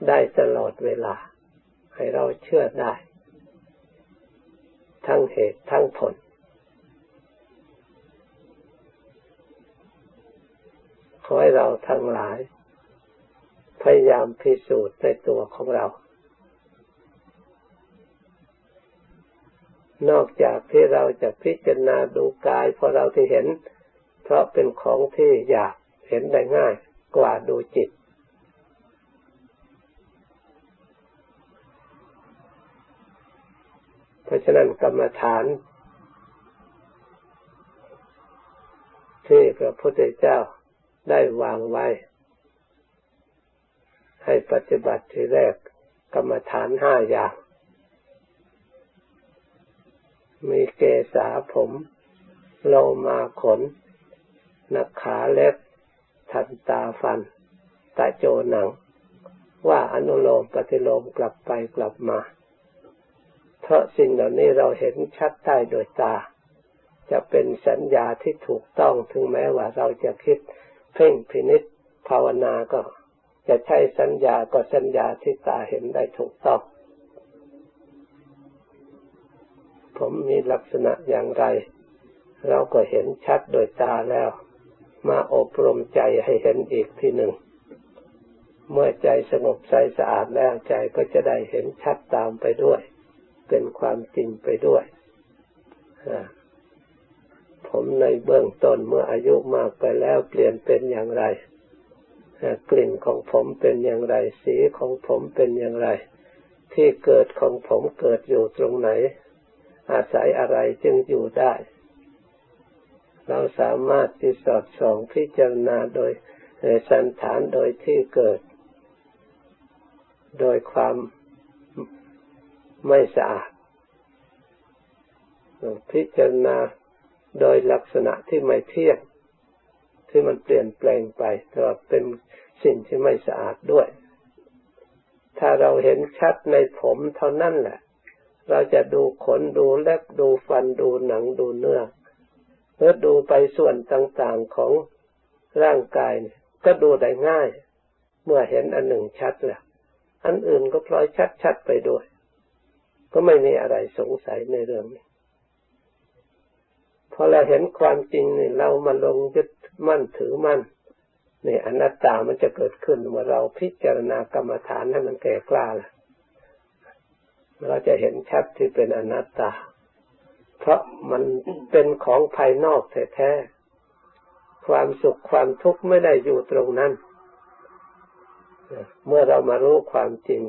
[0.08, 1.14] ได้ตลอดเวลา
[1.94, 2.92] ให้เราเชื่อได้
[5.06, 6.14] ทั้งเหตุทั้งผล
[11.32, 12.38] อให้เราทั้งหลาย
[13.82, 15.86] พยายามพิสูจน์ในตัวของเรา
[20.10, 23.46] นอกจากที่เราจะพิจารณาดูกายเพราะเราที่เห็น
[24.22, 25.74] เพราะเป็นของที่อยาก
[26.08, 26.74] เห็นได้ง่าย
[27.16, 27.90] กว่าดูจิต
[34.24, 35.44] เพราะฉะนั้นกรรมฐาน
[39.26, 40.38] ที่พระพุทธเจ้า
[41.08, 41.86] ได้วางไว้
[44.24, 45.54] ให้ปฏิบัติทีแรก
[46.14, 47.32] กรรมฐานห้าอย่าง
[50.48, 50.82] มีเก
[51.14, 51.70] ษาผม
[52.66, 52.74] โล
[53.06, 53.60] มาขน
[54.74, 55.54] นักขาเล็บ
[56.32, 57.20] ทันตาฟัน
[57.96, 58.68] ตาโจหนัง
[59.68, 62.18] ว่าอนุโลมปฏิโลมกลับไปกลับมา
[63.62, 66.14] เพราะสิ่งเหล่านี้เราเห็นชัดได้โดยตา
[67.10, 70.38] จะเป็นสัญญาที่ถูกต้องถึงแม้ว่าเราจะคิด
[70.94, 71.62] เพ่งพินิษ
[72.08, 72.80] ภาวนาก็
[73.48, 76.60] จะใช้สัญญาก็สัญญาที่ตาเห็นได้ถูกต้อง
[79.98, 81.44] ผมมีลักษณะอย่างไร
[82.48, 84.30] เราก็เห็นชัดโดยตาแล้ว
[85.08, 87.32] มาอบรมใจให้เห็นอีกทีหนึ่ง
[88.72, 92.80] เมื่อใจสงบใจสะอาดแล้วใจก็จะได้เห็นชัดตามไปด้วย
[93.48, 94.84] เป็นความจริงไปด้วย
[97.70, 101.24] ผมในเบื้องต้นเมื่ออายุมากไปแล้วเปลี่ยนเป็นอย่างไร
[102.70, 105.88] กลิ่นของผมเป็นอย่างไร สีของผมเป็นอย่างไร
[106.74, 108.90] ที่เกิดของผมเกิดอยู่ตรงไหน
[109.92, 111.52] อาศัยอะไรจึงอยู่ได้
[113.28, 116.12] เราสามารถที่สอดส่องพิจารณาโดย
[116.90, 118.40] สันฐานโดยที่เกิด
[120.40, 120.96] โดยความ
[122.86, 123.50] ไม่สะอาด
[125.92, 126.56] พิจารณา
[127.40, 128.98] โดยลักษณะที่ไม่เที่ยง
[130.08, 132.04] ที่มันเปลี่ยนแปลงไปแต่ว่าเป็น
[132.64, 133.88] สิ่งที่ไม่สะอาดด้วย
[135.38, 137.78] ถ้าเราเห็นชัดในผมเท่านั้นแหละ
[138.50, 141.80] เราจะดูขนดูเล็บดูฟันดูหนังดูเนื้อ
[142.76, 144.72] เมื่อดูไปส่วนต่างๆของ
[145.62, 147.48] ร่างกายเนี่ยก็ดูได้ง่าย
[148.24, 149.62] เมื่อเห็นอันหนึ่งชัดแล้ว
[150.24, 151.06] อันอื่นก็พลอย
[151.42, 152.04] ชัดๆไปด้วย
[153.12, 155.04] ก็ไม่มีอะไรสงสัยในเรื่องนี้
[157.22, 159.48] อเราเห็นความจริงนี่เรามาลงยึด
[159.86, 160.60] มั่นถือมั่น
[161.46, 165.90] นี่อนัตตามันจะเกิดขึ้นเมื่อเราพิจารณากรรมฐานให้มันแก่กล้าล่ะ
[167.68, 169.50] เราจะเห็นชัดที่เป็นอนัตตา
[170.58, 170.80] เพราะ
[171.10, 171.22] มัน
[171.70, 176.92] เป็นของภายนอกแท้ๆความสุขความทุกข์ไม่ได้อยู่ตรงนั้น
[179.06, 180.42] เมื่อเรามารู้ความจริง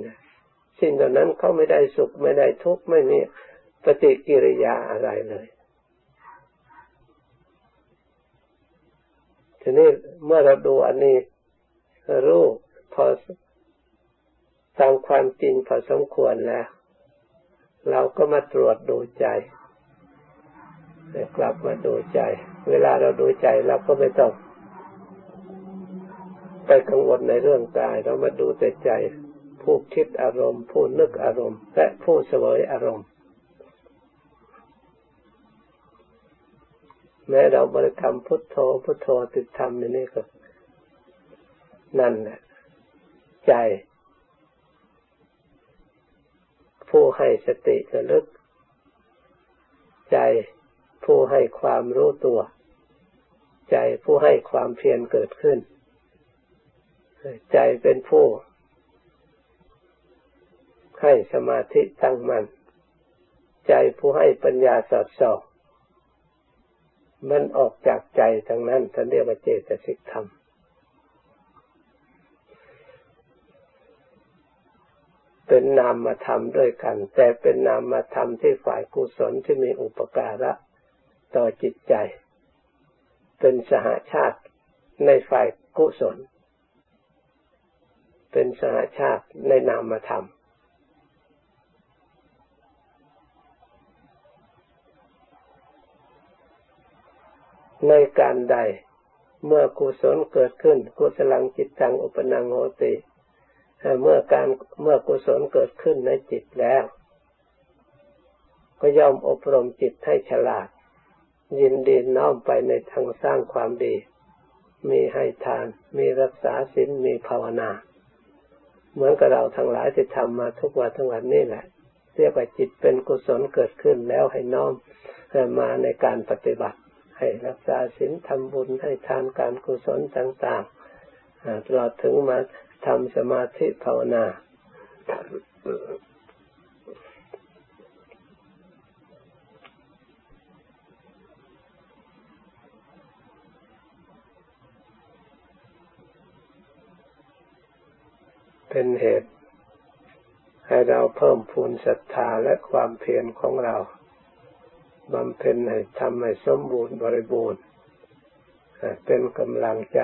[0.82, 3.20] สิ่งเหล่านั้นเขาไม่ได้สุขไม่ได้ทุกข์ไม่มี
[3.84, 5.46] ปฏิกิริยาอะไรเลย
[9.62, 9.90] ทีนี้
[10.26, 11.18] เมื่อเราดูอันนี้
[12.28, 12.44] รู้
[12.94, 13.04] พอ
[14.80, 16.66] ตามความจริงพอสมควรแล้ว
[17.90, 19.26] เราก็มาตรวจดูใจ
[21.38, 22.20] กลับมาดูใจ
[22.70, 24.32] เวลาเราดูใจเราก็ไม่ต้อง
[26.68, 28.92] ไปกังวลในเรื่องกาย เรามาดูแต่ใจ
[29.62, 33.06] ผู้คิดอารมณ์ ผู้นึกอารมณ์ และผู้เสวยอารมณ์
[37.32, 40.22] แม้เราบริกรรมพุทโธพุทโธติดธรรมในี่ก็
[42.00, 42.40] นั่นแหละ
[43.48, 43.54] ใจ
[46.90, 48.26] ผู้ให้สติระลึก
[50.12, 50.18] ใจ
[51.06, 52.40] ผู้ให้ความรู้ตัว
[53.72, 55.58] ใจผู้ให้ความเพียรเกิดขึ้น
[57.54, 58.26] ใจเป็นผู้
[61.02, 62.46] ให้สมาธิตั้งมัน่น
[63.68, 65.40] ใจผู้ให้ปัญญาสอดส่อง
[67.30, 70.26] มันออกจากใจทั้งนั้นท่านเรียกว่าเจตสิกธรรม
[75.48, 80.52] เป็นนามธรรมด้วยกัน แต่เป็นนามธรรมที่ฝ่ายกุศลที่มีอุปการะ
[81.36, 81.94] ต่อจิตใจ
[83.40, 84.40] เป็นสหาชาติ
[85.06, 86.18] ในฝ่ายกุศล
[88.32, 90.26] เป็นสหาชาติในนามธรรม
[97.88, 98.58] ในการใด
[99.46, 102.94] เมื่อกุศลเกิดขึ้น กุศลังจิตตังอุปนังโหติ
[104.02, 104.48] เมื่อการ
[104.82, 106.84] เมื่อกุศลเกิดขึ้นในจิตแล้ว
[108.80, 110.68] ก็ย่อมอบรมจิตให้ฉลาด
[111.60, 113.96] ยินดีน้อมไปในทางสร้างความดี
[114.90, 115.66] มีให้ทาน
[115.98, 117.70] มีรักษาศีลมีภาวนา
[118.94, 121.64] เหมือนกับเราทั้งหลายที่ทำมาทุกวันทั้งวันนี่แหละ
[122.16, 124.72] เรียกว่าจิตเป็นกุศลเกิดขึ้นแล้วให้น้อม
[125.60, 126.80] มาในการปฏิบัติ
[127.24, 132.38] ให้รักษาศีลทำบุญให้ทานการกุศลต่างๆตลอดถึงมา
[132.86, 134.26] ทำสมาธิภาวนา
[148.70, 149.30] เป็นเหตุ
[150.68, 153.78] ให้เราเพิ่มพูนศรัทธาและความเพียรของเรา
[155.14, 157.62] บำเพ็ญให้ทำให้สมบูรณ์บริบูรณ์
[159.06, 160.02] เป็นกำลังใจ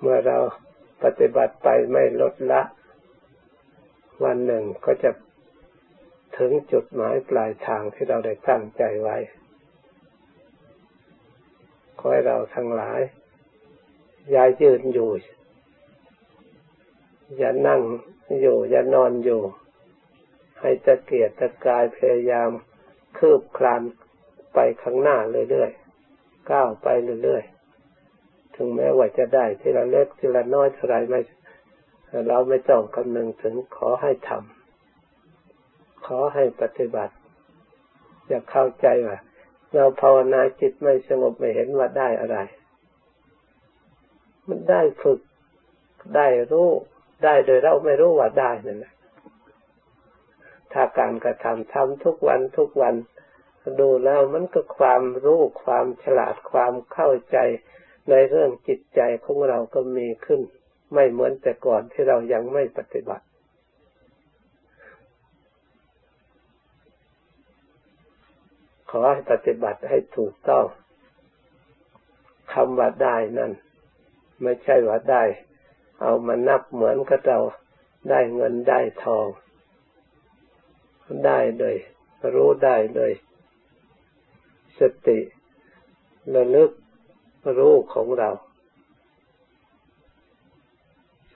[0.00, 0.38] เมื่อเรา
[1.02, 2.62] ปฏิบัติไปไม่ลดละ
[4.24, 5.10] วันหนึ่งก็จะ
[6.38, 9.16] ถึงจุดหมายปลายทางที่เราได้ตั้งใจไว้
[11.98, 13.00] ขอให้เราทั้งหลาย
[14.30, 15.10] อย่ายืนอยู่
[17.36, 17.80] อย่านั่ง
[18.40, 19.42] อยู่ อย่านอนอยู่
[20.60, 22.50] ให้ตะเกียกตะกายพยายาม
[23.18, 23.82] คืบคลาน
[24.54, 25.16] ไปข้างหน้า
[25.50, 26.88] เรื่อยๆ ก้าวไป
[27.22, 31.20] เรื่อยๆ ถึงแม้ว่าจะได้ทีละเล็กทีละน้อยเท่าไรไม่
[32.28, 37.14] เราไม่ต้องคำนึงถึงขอให้ทำขอให้ปฏิบัติ
[38.26, 39.18] อย่าเข้าใจว่า
[39.74, 42.38] เราภาวนาจิตไม่สงบไม่เห็นว่าได้อะไร
[44.48, 45.20] มันได้ฝึก
[46.16, 46.68] ได้รู้
[47.24, 48.92] ได้โดยเราไม่รู้ว่าได้นั่นแหละ
[50.72, 52.94] ถ้าการกระทำทำทุกวันทุกวัน
[53.80, 57.38] ดูแล้วมันก็ความรู้ความฉลาดความเข้าใจ
[58.10, 60.40] ในเรื่องจิตใจของเราก็มีขึ้น
[60.94, 63.24] ไม่เหมือนแต่ก่อนที่เรายังไม่ปฏิบัติ
[68.90, 70.66] ขอให้ปฏิบัติให้ถูกต้อง
[72.52, 73.52] คำว่าได้นั่น
[74.42, 75.24] ไม่ใช่ว่าได้
[76.02, 77.38] เอามานับเหมือนกับเรา
[78.10, 79.26] ได้เงินได้ทอง
[81.24, 81.76] ได้โดย
[82.34, 83.12] รู้ได้โดย
[84.80, 85.18] สติ
[86.34, 86.70] ระลึก
[87.58, 88.30] รู้ของเรา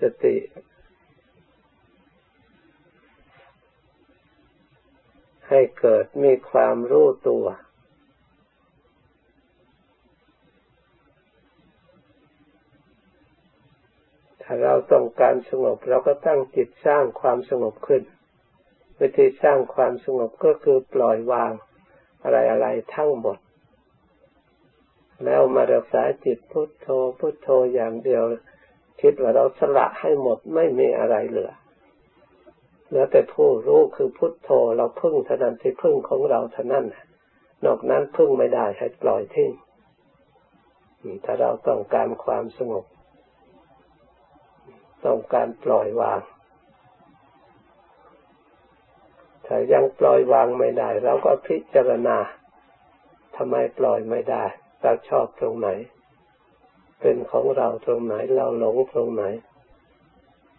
[0.01, 0.37] สติ
[5.49, 7.45] ให้เกิดมีความรู้ตัว
[14.43, 18.03] ถ้าเราต้องการสงบ เราก็ตั้งจิตสร้างความสงบขึ้น
[19.03, 21.53] วิธีสร้างความสงบก็คือปล่อยวาง
[22.23, 23.39] อะไรๆทั้งหมด
[25.25, 26.89] แล้วมารักษาจิตพุทโธ
[27.19, 28.25] พุทโธอย่างเดียว
[29.01, 31.53] คิดว่าเราสละให้หมดไม่มีอะไรเหลือ
[32.87, 36.85] เหลือแต่ผู้รู้คือพุทโธเราพึ่งเท่านั้นที่พึ่งของเราเท่านั้น
[37.65, 39.51] นอกนั้นพึ่งไม่ได้ให้ปล่อยทิ้ง
[41.25, 42.85] ถ้าเราต้องการความสงบ
[45.05, 46.21] ต้องการปล่อยวาง
[49.55, 52.17] ถ้ายังปล่อยวางไม่ได้ เราก็พิจารณา
[53.37, 54.45] ทำไมปล่อยไม่ได้
[54.81, 55.69] เราชอบตรงไหน
[57.01, 59.25] เป็นของเราตรงไหน เราหลงตรงไหน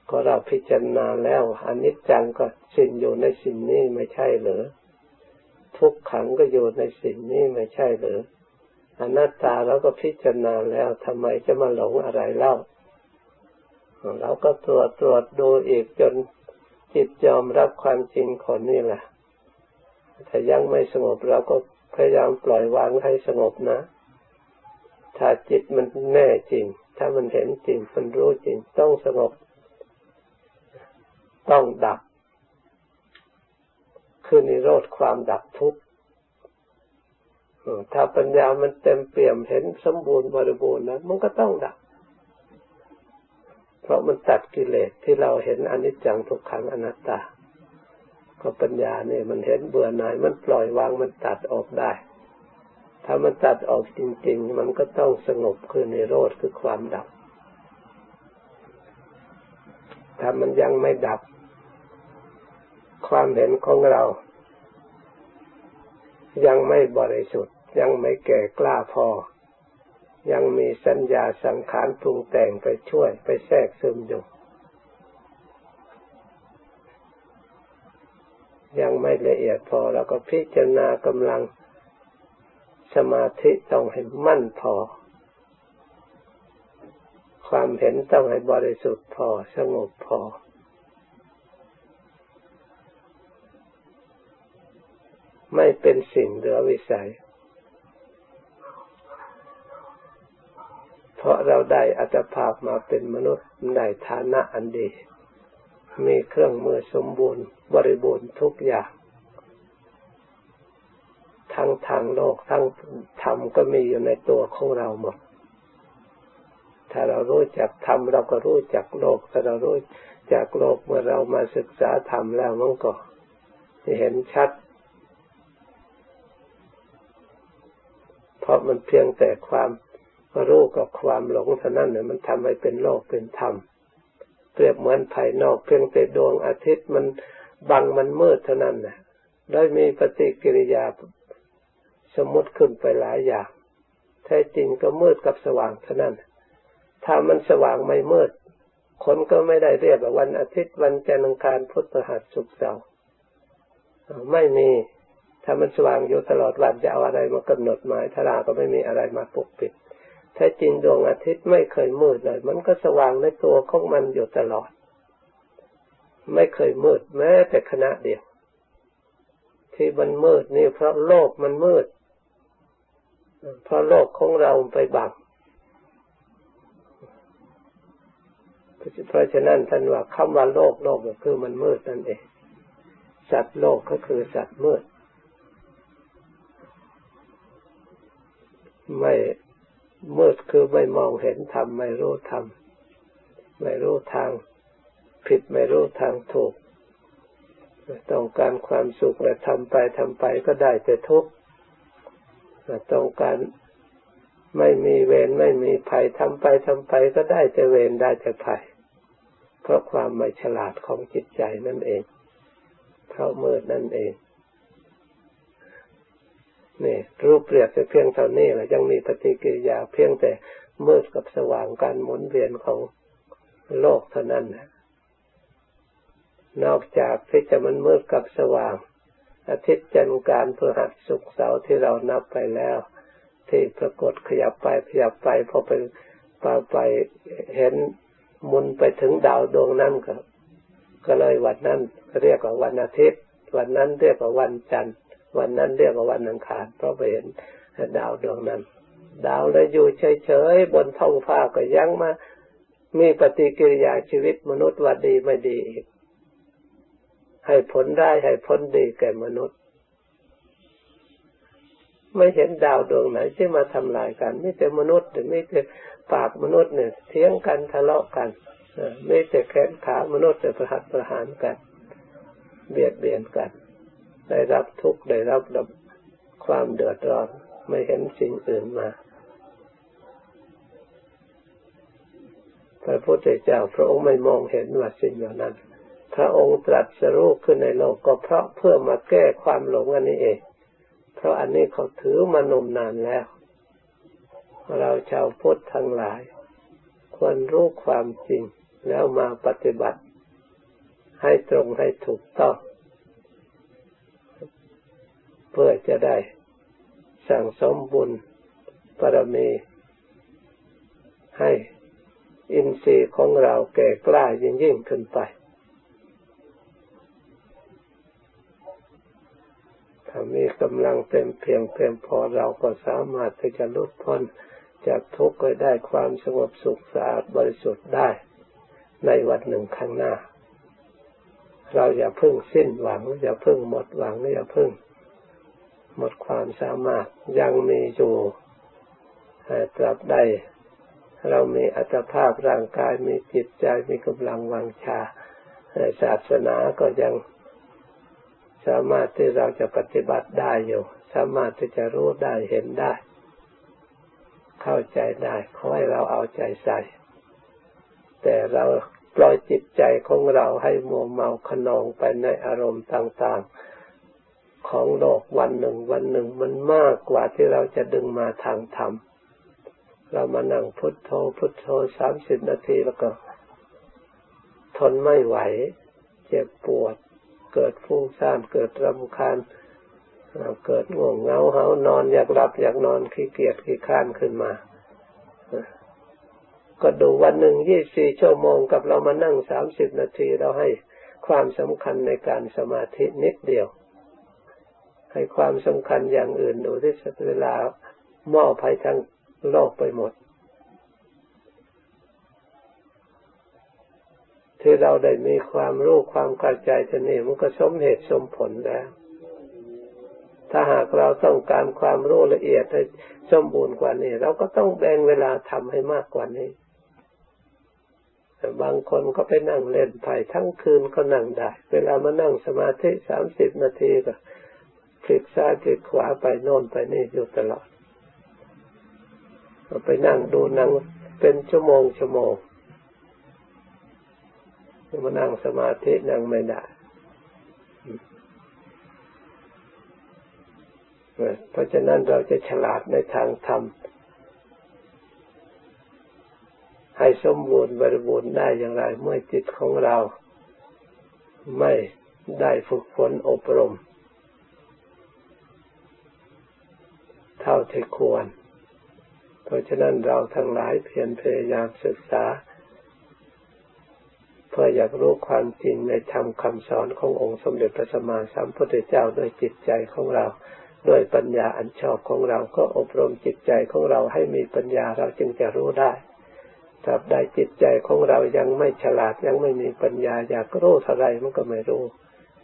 [0.09, 4.63] ก็เราพิจารณาแล้วอนิจจังก็สิ่งอยู่ในสิ่งนี้ไม่ใช่เหรือ
[5.77, 8.19] ทุกขังก็อยู่ในสิ่งนี้ไม่ใช่หรือ
[8.99, 12.55] อนัตตาเราก็พิจารณาแล้วทำไมจะมาหลงอะไรเล่า
[14.21, 16.13] เราก็ตรวจตรวจดูอีกจน
[16.95, 19.01] จิตยอมรับความจริงคนนี้แหละ
[20.29, 21.55] ถ้ายังไม่สงบเราก็
[21.95, 23.79] พยายามปล่อยวางให้สงบนะ
[25.17, 26.65] ถ้าจิตมันแน่จริง
[26.97, 29.31] ถ้ามันเห็นจริง มันรู้จริง ต้องสงบ
[31.51, 31.99] ต้องดับ
[34.25, 35.79] คือนิโรธความดับทุกข์
[37.93, 41.75] ถ้าปัญญามันเต็มเปี่ยมเห็นสมบูรณ์บริบูรณ์นะมันก็ต้องดับ
[43.83, 47.19] เพราะมันตัดกิเลสที่เราเห็นอนิจจังทุกขังอนัตตา
[48.41, 51.91] ก็ปัญญาเนี่ยมันเห็นเบื่อหน่ายมันปล่อยวางมันตัดออกได้
[53.05, 57.07] ถ้ามันตัดออกจริง ๆ มันก็ต้องสงบคือในโรธคือความดับ
[60.19, 61.19] ถ้ามันยังไม่ดับ
[63.07, 64.03] ความเห็นของเรา
[66.45, 69.07] ยังไม่บริสุทธิ์ยังไม่แก่กล้าพอ
[70.31, 74.23] ยังมีสัญญาสังขารปรุงแต่งไปช่วยไปแทรกซึมอยู่
[78.81, 81.41] ยังไม่ละเอียดพอแล้วก็พิจารณากำลัง
[82.95, 84.75] สมาธิต้องให้มั่นพอ
[87.47, 90.19] ความเห็นต้องให้บริสุทธิ์พอสงบพอ
[95.55, 97.09] ไม่เป็นสิ่งเหลือวิสัย
[101.23, 104.87] เพราะเราได้อัตภาพมาเป็นมนุษย์ได้ฐานะอันดี
[106.05, 108.89] มีเครื่องมือสมบูรณ์บริบูรณ์ทุกอย่าง
[111.53, 112.63] ทั้งทางโลกทั้ง
[113.23, 115.15] ธรรมก็มีอยู่ในตัวของเราหมด
[116.91, 119.77] ถ้าเรารู้จักธรรมเราก็รู้จักโลก ถ้าเรารู้
[120.33, 122.91] จักโลกเมื่อเรามาศึกษาธรรมแล้วมันก็
[123.99, 124.49] เห็นชัด
[128.39, 129.69] เพราะมันเพียงแต่ความ
[130.49, 133.53] รู้กับความหลงเท่านั้นเนี่ยมันทำให้เป็นโลกเป็นธรรม
[134.53, 137.05] เปรียบเหมือนภายนอกเพียงแต่ดวงอาทิตย์มัน
[137.69, 138.97] บังมันมืดเท่านั้นนะ
[139.51, 140.83] ได้มีปฏิกิริยา
[142.15, 143.49] สมมติขึ้นไปหลายอย่าง
[144.25, 146.13] แท้จริงก็มืดกับสว่างเท่านั้น
[147.05, 148.31] ถ้ามันสว่างไม่มืด
[149.05, 152.83] คนก็ไม่ได้เรียกว่าวันอาทิตย์วันจันทร์อังคารพุธพฤหัสศุกร์เสาร์
[154.31, 154.69] ไม่มี
[155.43, 159.71] ถ้ามันสว่างอยู่ตลอดวันจะเอาอะไรมากำหนดหมายทาราก็ไม่มีอะไรมาปกปิด
[160.35, 164.69] แท้จริงดวงอาทิตย์ไม่เคยมืดเลย มันก็สว่างในตัวของมันอยู่ตลอด
[166.33, 168.21] ไม่เคยมืดแม้แต่ขณะเดียว
[169.75, 171.85] ที่มันมืดนี่เพราะโลกมันมืด
[173.63, 175.11] เพราะโลกของเราไปบัง
[179.07, 182.21] เพราะฉะนั้นท่านว่าคำว่าโลกโลกก็คือมันมืดนั่นเอง
[183.31, 184.81] สัตว์โลกก็คือสัตว์มืด
[188.99, 189.13] ไม่
[190.17, 192.43] มืดคือไม่มองเห็นธรรมไม่รู้ธรรม
[193.61, 194.29] ไม่รู้ทาง
[195.27, 196.53] ผิดไม่รู้ทางถูก
[198.11, 201.29] ต้องการความสุขและทำไปทำไปก็ได้แต่ทุกข์
[202.93, 203.37] ต้องการ
[204.57, 208.61] ไม่มีเวรไม่มีภัยทำไปทำไปก็ได้แต่เวรได้แต่ภัย
[209.61, 212.01] เพราะความไม่ฉลาดของจิตใจนั่นเอง
[213.09, 214.13] เพราะมืดนั่นเอง
[216.83, 220.31] นี่รูปเปรียบแต่เพียงเท่านี้แหละยังมีปฏิกิริยาเพียงแต่
[220.87, 222.79] มืดกับสว่างการหมุนเวียนของ
[223.79, 224.67] โลกเท่านั้นนะ
[226.63, 228.75] นอกจากที่จะมันมืดกับสว่าง
[229.49, 232.77] อาทิตย์จันทร์การพฤหัสศุกร์เสาร์ที่เรานับไปแล้ว
[233.49, 235.71] ที่ปรากฏขยับไปขยับไปพอไป
[236.41, 236.77] ไปไป
[237.55, 237.73] เห็น
[238.51, 240.15] มุนไปถึงดาวดวงนั้นก็
[241.05, 241.79] ก็เลยวันนั้น
[242.21, 243.21] เรียกว่าวันอาทิตย์
[243.55, 244.95] วันนั้นเรียกว่าวันจันทร์
[245.37, 247.25] วันนั้นเรียกว่าวันอังคารเพราะไปเห็น
[247.97, 248.61] ดาวดวงนั้น
[249.27, 249.87] ดาวเลยอยู่
[250.25, 252.09] เฉยๆบนท้องฟ้าก็ยังมา
[252.99, 255.85] มีปฏิกิริยาชีวิตมนุษย์ว่าดีไม่ดีอีก
[257.47, 259.57] ให้ผลได้ให้ผลดีแก่มนุษย์
[262.15, 265.59] ไม่เห็นดาวดวงไหนที่มาทำลายกันไม่แต่มนุษย์หรือไม่แต่
[266.13, 268.29] ปากมนุษย์เนี่ยเทียงกันทะเลาะกัน
[269.05, 271.55] ไม่แต่แขนขามนุษย์แต่ประหัตประหารกัน
[272.71, 273.49] เบียดเบียนกัน
[274.29, 275.41] ได้รับทุกข์ได้รับ
[276.45, 277.27] ความเดือดร้อน
[277.69, 278.89] ไม่เห็นสิ่งอื่นมา
[282.83, 285.53] พระพุทธเจ้าพระองค์ไม่มองเห็นว่าสิ่งเหล่านั้น
[286.15, 290.39] พระองค์ตรัสรู้ขึ้นในโลกก็เพราะเพื่อมาแก้ความหลงอันนี้เอง
[291.15, 293.25] เพราะอันนี้เขาถือมานมนานแล้ว
[294.79, 296.21] เราชาวพุทธทั้งหลาย
[297.17, 298.43] ควรรู้ความจริง
[298.87, 299.99] แล้วมาปฏิบัติ
[301.21, 302.55] ให้ตรงให้ถูกต้อง
[305.53, 306.17] เพื่อจะได้
[307.29, 308.09] สั่งสมบุญ
[308.99, 309.49] ปรมี
[311.39, 311.51] ให้
[312.53, 315.19] อินทรีย์ของเราแก่กล้ายิ่งยิ่งขึ้นไป
[320.07, 324.21] ถ้ามีกำลังเต็มเพียงเพียงพอเราก็สามารถที่จะลุดพ้น
[324.87, 328.09] จากทุกข์ก็ได้ความสงบสุขสะอาดบริสุทธิ์ได้
[329.05, 330.13] ในวันหนึ่งข้างหน้า
[331.75, 334.69] เราอย่าพึ่งสิ้นหวัง อย่าพึ่งหมดหวังอย่าพึ่ง
[335.97, 337.05] หมดความสามารถ
[337.39, 338.15] ยังมีอยู่
[339.75, 340.15] ตราบใด
[341.29, 344.99] เรามีอัตภาพร่างกายมีจิตใจมีกำลังวังชา
[346.01, 347.13] ศาสนาก็ยัง
[348.67, 350.83] สามารถที่เราจะปฏิบัติได้อยู่
[351.13, 352.93] สามารถที่จะรู้ได้เห็นได้
[354.61, 356.79] เข้าใจได้ขอให้เราเอาใจใส่
[358.23, 358.65] แต่เรา
[359.15, 363.72] ปล่อยจิตใจของเราให้มัวเมาขนองไปในอารมณ์ต่าง ๆ
[364.69, 368.93] ของโลกวันหนึ่ง วันหนึ่งมันมากกว่าที่เราจะดึงมาทางธรรม
[370.13, 371.65] เรามานั่งพุทโธพุทโธ
[371.97, 373.09] สามสิบนาทีแล้วก็
[374.77, 375.37] ทนไม่ไหว
[376.27, 376.95] เจ็บปวด
[377.53, 379.37] เกิดฟุ้งซ่านเกิดรำคาญ
[380.65, 384.51] เกิดง่วงเหงาเหานอนอยากหลับอยากนอนขี้เกียจขี้ข้านขึ้นมา
[386.81, 390.69] ก็ดูวันหนึ่งยี่สี่ชั่วโมงกับเรามานั่งสามสิบนาทีเราให้
[391.27, 393.67] ความสำคัญในการสมาธินิดเดียว
[395.13, 396.93] ให้ความสำคัญอย่างอื่นดูที่
[397.27, 397.53] เวลา
[398.35, 398.97] มอบให้ทั้ง
[399.49, 400.11] โลกไปหมด
[404.61, 408.87] ที่เราได้มีความรู้ความเข้าใจะนี่มันก็สมเหตุสมผลแล้ว
[410.51, 412.81] ถ้าหากเราต้องการความรู้ละเอียดให้
[413.31, 416.49] สมบูรณ์กว่านี้ เราก็ต้องแบ่งเวลาทำให้มากกว่านี้
[418.61, 424.13] บางคนก็ไปนั่งเล่นไพ่ทั้งคืนก็นั่งได้ เวลามานั่งสมาธิสามสิบนาทีก็
[425.05, 427.67] คลิกซ้ายคลิกขวาไปโน่นไปนี่อยู่ตลอด
[429.85, 430.69] ไปนั่งดูหนัง
[431.19, 432.33] เป็นชั่วโมงชั่วโมง
[435.03, 436.61] มานั่งสมาธินั่งไม่ได้
[441.51, 443.61] เพราะฉะนั้นเราจะฉลาดในทางธรรม
[446.99, 449.97] ให้สมบูรณ์บริบูรณ์ได้อย่างไร เมื่อจิตของเรา
[451.59, 451.73] ไม่
[452.41, 453.73] ได้ฝึกฝนอบรม
[457.43, 458.25] เท่าที่ควร
[459.45, 462.23] เพราะฉะนั้นเราทั้งหลายเพียรพยายามศึกษา
[464.49, 470.25] เพื่ออยากรู้ความจริงในธรรมคำสอนขององค์สมเด็จพระสัมมาสัมพุทธเจ้าด้วยจิตใจของเรา
[470.89, 475.91] ด้วยปัญญาอันชอบของเราก็อบรมจิตใจของเราให้มีปัญญาเราจึงจะรู้ได้
[476.85, 481.83] ตราบใดจิตใจของเรายังไม่ฉลาดยังไม่มีปัญญา อยากรู้เท่าไรมันก็ไม่รู้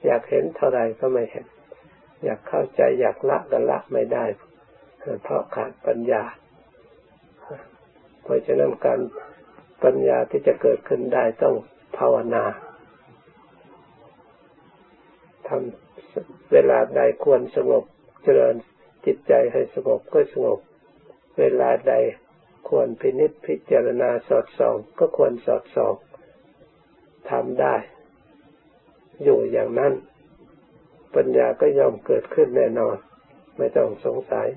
[0.05, 1.45] อยากเห็นเท่าไรก็ไม่เห็น
[2.23, 4.25] อยากเข้าใจอยากละก็ละไม่ได้
[5.23, 6.23] เพราะขาดปัญญา
[8.23, 8.99] เพราะฉะนั้นการ
[9.83, 11.55] ปัญญาที่จะเกิดขึ้นได้ต้อง
[11.97, 12.43] ภาวนา
[15.47, 17.83] ทำเวลาใดควรสงบ
[18.23, 18.55] เจริญ
[19.05, 20.59] จิตใจให้สงบก็สงบ
[21.39, 21.93] เวลาใด
[22.69, 25.93] ควรพินิจพิจารณาสอดส่อง ก็ควรสอดส่อง
[27.31, 27.75] ทำได้
[29.23, 29.93] อยู่อย่างนั้น
[31.15, 32.97] ปัญญาก็ย่อมเกิดขึ้นแน่นอน
[33.57, 34.47] ไม่ต้องสงสัย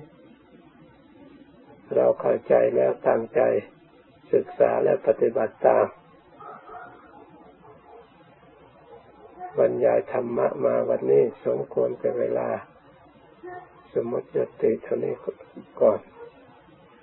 [1.97, 3.41] เราเข้าใจแล้วตั้งใจ
[4.33, 5.85] ศึกษาและปฏิบัติตาม
[9.59, 12.49] บรรยายธรรมะมาวันนี้สมควรเป็นเวลา
[13.93, 15.13] สมมติจติเท่านี้
[15.81, 15.99] ก่อน